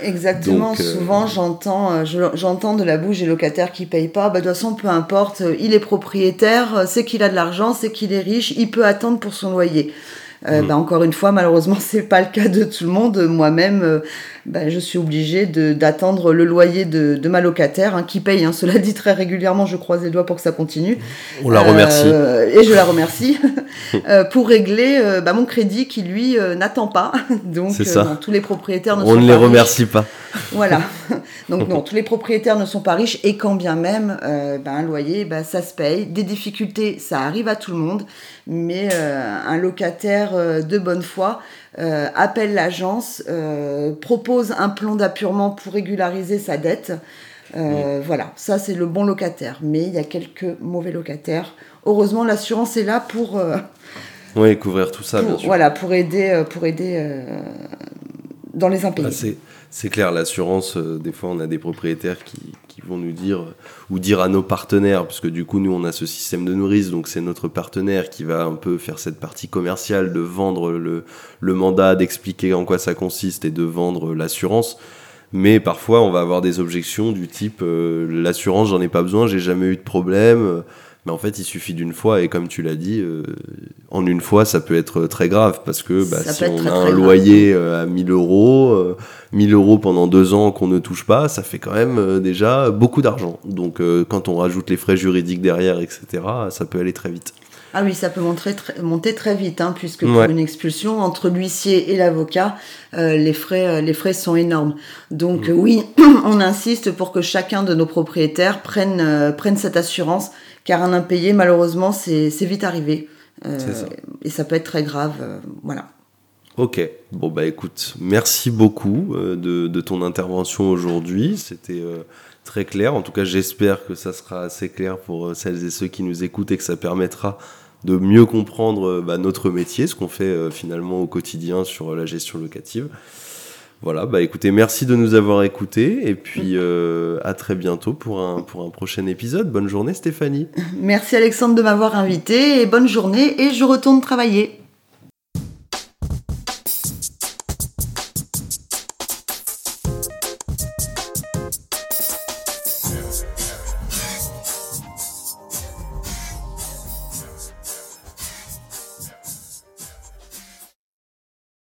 Exactement. 0.01 0.73
Euh, 0.79 0.83
souvent, 0.83 1.27
j'entends, 1.27 2.05
j'entends 2.05 2.75
de 2.75 2.83
la 2.83 2.97
bouche 2.97 3.19
des 3.19 3.25
locataires 3.25 3.71
qui 3.71 3.85
payent 3.85 4.07
pas. 4.07 4.29
Bah, 4.29 4.39
de 4.39 4.45
toute 4.45 4.53
façon, 4.53 4.75
peu 4.75 4.87
importe. 4.87 5.43
Il 5.59 5.73
est 5.73 5.79
propriétaire, 5.79 6.85
c'est 6.87 7.03
qu'il 7.03 7.23
a 7.23 7.29
de 7.29 7.35
l'argent, 7.35 7.73
c'est 7.73 7.91
qu'il 7.91 8.13
est 8.13 8.21
riche, 8.21 8.51
il 8.51 8.71
peut 8.71 8.85
attendre 8.85 9.19
pour 9.19 9.33
son 9.33 9.51
loyer. 9.51 9.93
Euh, 10.47 10.61
mm. 10.61 10.67
bah, 10.67 10.77
encore 10.77 11.03
une 11.03 11.13
fois, 11.13 11.31
malheureusement, 11.31 11.77
c'est 11.79 12.01
pas 12.01 12.21
le 12.21 12.27
cas 12.31 12.47
de 12.47 12.63
tout 12.63 12.83
le 12.83 12.89
monde. 12.89 13.17
Moi-même, 13.27 13.81
euh, 13.83 13.99
bah, 14.45 14.69
je 14.69 14.79
suis 14.79 14.97
obligée 14.97 15.45
d'attendre 15.45 16.33
le 16.33 16.43
loyer 16.43 16.85
de, 16.85 17.15
de 17.15 17.29
ma 17.29 17.41
locataire, 17.41 17.95
hein, 17.95 18.03
qui 18.03 18.19
paye, 18.19 18.43
hein, 18.45 18.51
cela 18.53 18.73
dit 18.79 18.93
très 18.93 19.13
régulièrement, 19.13 19.65
je 19.65 19.77
croise 19.77 20.03
les 20.03 20.09
doigts 20.09 20.25
pour 20.25 20.35
que 20.37 20.41
ça 20.41 20.51
continue. 20.51 20.97
On 21.43 21.49
la 21.49 21.61
remercie. 21.61 22.03
Euh, 22.05 22.49
et 22.49 22.63
je 22.63 22.73
la 22.73 22.83
remercie, 22.83 23.39
euh, 24.09 24.23
pour 24.23 24.47
régler 24.47 25.01
bah, 25.23 25.33
mon 25.33 25.45
crédit 25.45 25.87
qui, 25.87 26.01
lui, 26.01 26.37
n'attend 26.57 26.87
pas. 26.87 27.11
Donc, 27.43 27.73
ça. 27.73 28.17
tous 28.21 28.31
les 28.31 28.41
propriétaires 28.41 28.97
ne 28.97 29.03
On 29.03 29.15
ne 29.15 29.25
les 29.25 29.35
remercie 29.35 29.85
pas. 29.85 30.05
Voilà. 30.51 30.81
Donc, 31.49 31.67
non, 31.69 31.81
tous 31.81 31.95
les 31.95 32.03
propriétaires 32.03 32.57
ne 32.57 32.65
sont 32.65 32.81
pas 32.81 32.95
riches, 32.95 33.19
et 33.23 33.37
quand 33.37 33.55
bien 33.55 33.75
même, 33.75 34.17
bah, 34.63 34.71
un 34.71 34.83
loyer, 34.83 35.25
bah, 35.25 35.43
ça 35.43 35.61
se 35.61 35.73
paye. 35.73 36.05
Des 36.05 36.23
difficultés, 36.23 36.99
ça 36.99 37.21
arrive 37.21 37.47
à 37.47 37.55
tout 37.55 37.71
le 37.71 37.77
monde, 37.77 38.03
mais 38.47 38.93
un 38.93 39.57
locataire 39.57 40.33
de 40.33 40.77
bonne 40.77 41.01
foi 41.01 41.41
euh, 41.79 42.07
appelle 42.13 42.53
l'agence, 42.53 43.23
euh, 43.27 43.93
propose 43.99 44.53
un 44.57 44.69
plan 44.69 44.95
d'appurement 44.95 45.49
pour 45.49 45.73
régulariser 45.73 46.37
sa 46.37 46.57
dette. 46.57 46.93
Euh, 47.55 47.99
voilà, 48.05 48.31
ça 48.35 48.59
c'est 48.59 48.75
le 48.75 48.85
bon 48.85 49.03
locataire. 49.03 49.59
Mais 49.61 49.81
il 49.81 49.93
y 49.93 49.97
a 49.97 50.03
quelques 50.03 50.45
mauvais 50.61 50.91
locataires. 50.91 51.55
Heureusement, 51.85 52.23
l'assurance 52.23 52.77
est 52.77 52.83
là 52.83 52.99
pour. 52.99 53.41
oui, 54.35 54.57
couvrir 54.59 54.91
tout 54.91 55.03
ça, 55.03 55.21
bien 55.23 55.37
sûr. 55.37 55.47
Voilà, 55.47 55.71
pour 55.71 55.93
aider, 55.93 56.43
pour 56.51 56.65
aider 56.65 57.23
dans 58.53 58.69
les 58.69 58.85
impayés. 58.85 59.37
C'est 59.75 59.89
clair, 59.89 60.11
l'assurance, 60.11 60.77
des 60.77 61.11
fois 61.11 61.31
on 61.31 61.39
a 61.39 61.47
des 61.47 61.57
propriétaires 61.57 62.23
qui, 62.23 62.39
vont 62.85 62.97
nous 62.97 63.11
dire, 63.11 63.45
ou 63.89 63.97
dire 63.97 64.19
à 64.19 64.27
nos 64.27 64.43
partenaires, 64.43 65.07
parce 65.07 65.19
que 65.19 65.27
du 65.27 65.45
coup, 65.45 65.59
nous, 65.59 65.71
on 65.71 65.83
a 65.83 65.91
ce 65.91 66.05
système 66.05 66.45
de 66.45 66.53
nourrice, 66.53 66.91
donc 66.91 67.07
c'est 67.07 67.21
notre 67.21 67.47
partenaire 67.47 68.09
qui 68.09 68.23
va 68.23 68.43
un 68.43 68.55
peu 68.55 68.77
faire 68.77 68.99
cette 68.99 69.19
partie 69.19 69.47
commerciale 69.47 70.11
de 70.11 70.19
vendre 70.19 70.71
le, 70.71 71.05
le 71.39 71.53
mandat, 71.53 71.95
d'expliquer 71.95 72.53
en 72.53 72.65
quoi 72.65 72.77
ça 72.77 72.93
consiste 72.93 73.45
et 73.45 73.51
de 73.51 73.63
vendre 73.63 74.13
l'assurance. 74.13 74.77
Mais 75.31 75.59
parfois, 75.59 76.01
on 76.01 76.11
va 76.11 76.19
avoir 76.19 76.41
des 76.41 76.59
objections 76.59 77.11
du 77.11 77.27
type 77.27 77.61
euh, 77.63 78.05
l'assurance, 78.11 78.69
j'en 78.69 78.81
ai 78.81 78.89
pas 78.89 79.01
besoin, 79.01 79.25
j'ai 79.25 79.39
jamais 79.39 79.67
eu 79.67 79.77
de 79.77 79.81
problème. 79.81 80.63
Mais 81.05 81.11
en 81.11 81.17
fait, 81.17 81.37
il 81.37 81.43
suffit 81.43 81.73
d'une 81.73 81.91
fois, 81.91 82.21
et 82.21 82.29
comme 82.29 82.47
tu 82.47 82.61
l'as 82.61 82.75
dit, 82.75 83.01
euh, 83.01 83.23
en 83.91 84.05
une 84.05 84.21
fois, 84.21 84.45
ça 84.45 84.61
peut 84.61 84.75
être 84.75 85.05
très 85.07 85.27
grave, 85.27 85.59
parce 85.65 85.83
que 85.83 86.09
bah, 86.09 86.19
si 86.23 86.45
on 86.45 86.65
a 86.65 86.71
un 86.71 86.91
loyer 86.91 87.53
euh, 87.53 87.83
à 87.83 87.85
1000 87.85 88.09
euros, 88.09 88.95
1000 89.33 89.51
euh, 89.51 89.57
euros 89.57 89.77
pendant 89.79 90.07
deux 90.07 90.33
ans 90.33 90.53
qu'on 90.53 90.67
ne 90.67 90.79
touche 90.79 91.05
pas, 91.05 91.27
ça 91.27 91.43
fait 91.43 91.59
quand 91.59 91.73
même 91.73 92.21
déjà 92.21 92.71
beaucoup 92.71 93.01
d'argent. 93.01 93.39
Donc 93.43 93.81
quand 94.07 94.29
on 94.29 94.37
rajoute 94.37 94.69
les 94.69 94.77
frais 94.77 94.95
juridiques 94.95 95.41
derrière, 95.41 95.79
etc., 95.79 96.23
ça 96.49 96.65
peut 96.65 96.79
aller 96.79 96.93
très 96.93 97.09
vite. 97.09 97.33
Ah 97.75 97.81
oui, 97.83 97.95
ça 97.95 98.11
peut 98.11 98.21
monter, 98.21 98.53
très, 98.53 98.79
monter 98.83 99.15
très 99.15 99.33
vite, 99.33 99.59
hein, 99.59 99.73
puisque 99.75 100.05
pour 100.05 100.21
une 100.21 100.37
expulsion, 100.37 100.99
entre 100.99 101.27
l'huissier 101.27 101.91
et 101.91 101.97
l'avocat, 101.97 102.55
les, 102.93 103.33
frais, 103.33 103.81
les 103.81 103.93
frais 103.93 104.13
sont 104.13 104.35
énormes. 104.35 104.75
Donc 105.11 105.49
mm. 105.49 105.53
oui, 105.53 105.83
on 106.23 106.39
insiste 106.39 106.91
pour 106.91 107.11
que 107.11 107.21
chacun 107.21 107.63
de 107.63 107.73
nos 107.73 107.87
propriétaires 107.87 108.61
prenne, 108.61 109.33
prenne 109.35 109.57
cette 109.57 109.75
assurance 109.75 110.29
car 110.63 110.81
un 110.83 110.93
impayé, 110.93 111.33
malheureusement, 111.33 111.91
c'est 111.91 112.29
vite 112.45 112.63
arrivé. 112.63 113.09
Euh, 113.45 113.57
et 114.21 114.29
ça 114.29 114.45
peut 114.45 114.55
être 114.55 114.63
très 114.63 114.83
grave. 114.83 115.13
Euh, 115.21 115.39
voilà. 115.63 115.89
Ok, 116.55 116.79
bon 117.11 117.29
bah 117.29 117.45
écoute, 117.45 117.95
merci 117.99 118.51
beaucoup 118.51 119.15
euh, 119.15 119.35
de, 119.35 119.81
ton 119.81 120.03
intervention 120.03 120.69
aujourd'hui. 120.69 121.35
C'était 121.37 121.83
très 122.43 122.63
clair. 122.63 122.93
En 122.93 123.01
tout 123.01 123.11
cas, 123.11 123.23
j'espère 123.23 123.85
que 123.85 123.95
ça 123.95 124.13
sera 124.13 124.43
assez 124.43 124.69
clair 124.69 124.97
pour 124.99 125.35
celles 125.35 125.65
et 125.65 125.71
ceux 125.71 125.87
qui 125.87 126.03
nous 126.03 126.23
écoutent 126.23 126.51
et 126.51 126.57
que 126.57 126.63
ça 126.63 126.75
permettra 126.75 127.39
de 127.83 127.97
mieux 127.97 128.25
comprendre 128.25 129.01
bah, 129.01 129.17
notre 129.17 129.49
métier, 129.49 129.87
ce 129.87 129.95
qu'on 129.95 130.07
fait 130.07 130.51
finalement 130.51 131.01
au 131.01 131.07
quotidien 131.07 131.63
sur 131.63 131.95
la 131.95 132.05
gestion 132.05 132.39
locative. 132.39 132.87
Voilà, 133.83 134.05
bah 134.05 134.21
écoutez, 134.21 134.51
merci 134.51 134.85
de 134.85 134.95
nous 134.95 135.13
avoir 135.13 135.43
écoutés 135.43 136.07
et 136.07 136.15
puis 136.15 136.53
euh, 136.55 137.19
à 137.25 137.33
très 137.33 137.53
bientôt 137.53 137.91
pour 137.91 138.21
un, 138.21 138.41
pour 138.41 138.63
un 138.63 138.69
prochain 138.69 139.05
épisode. 139.07 139.51
Bonne 139.51 139.67
journée 139.67 139.93
Stéphanie. 139.93 140.47
Merci 140.79 141.17
Alexandre 141.17 141.53
de 141.53 141.61
m'avoir 141.61 141.97
invité 141.97 142.61
et 142.61 142.65
bonne 142.65 142.87
journée 142.87 143.41
et 143.41 143.51
je 143.51 143.65
retourne 143.65 143.99
travailler. 143.99 144.62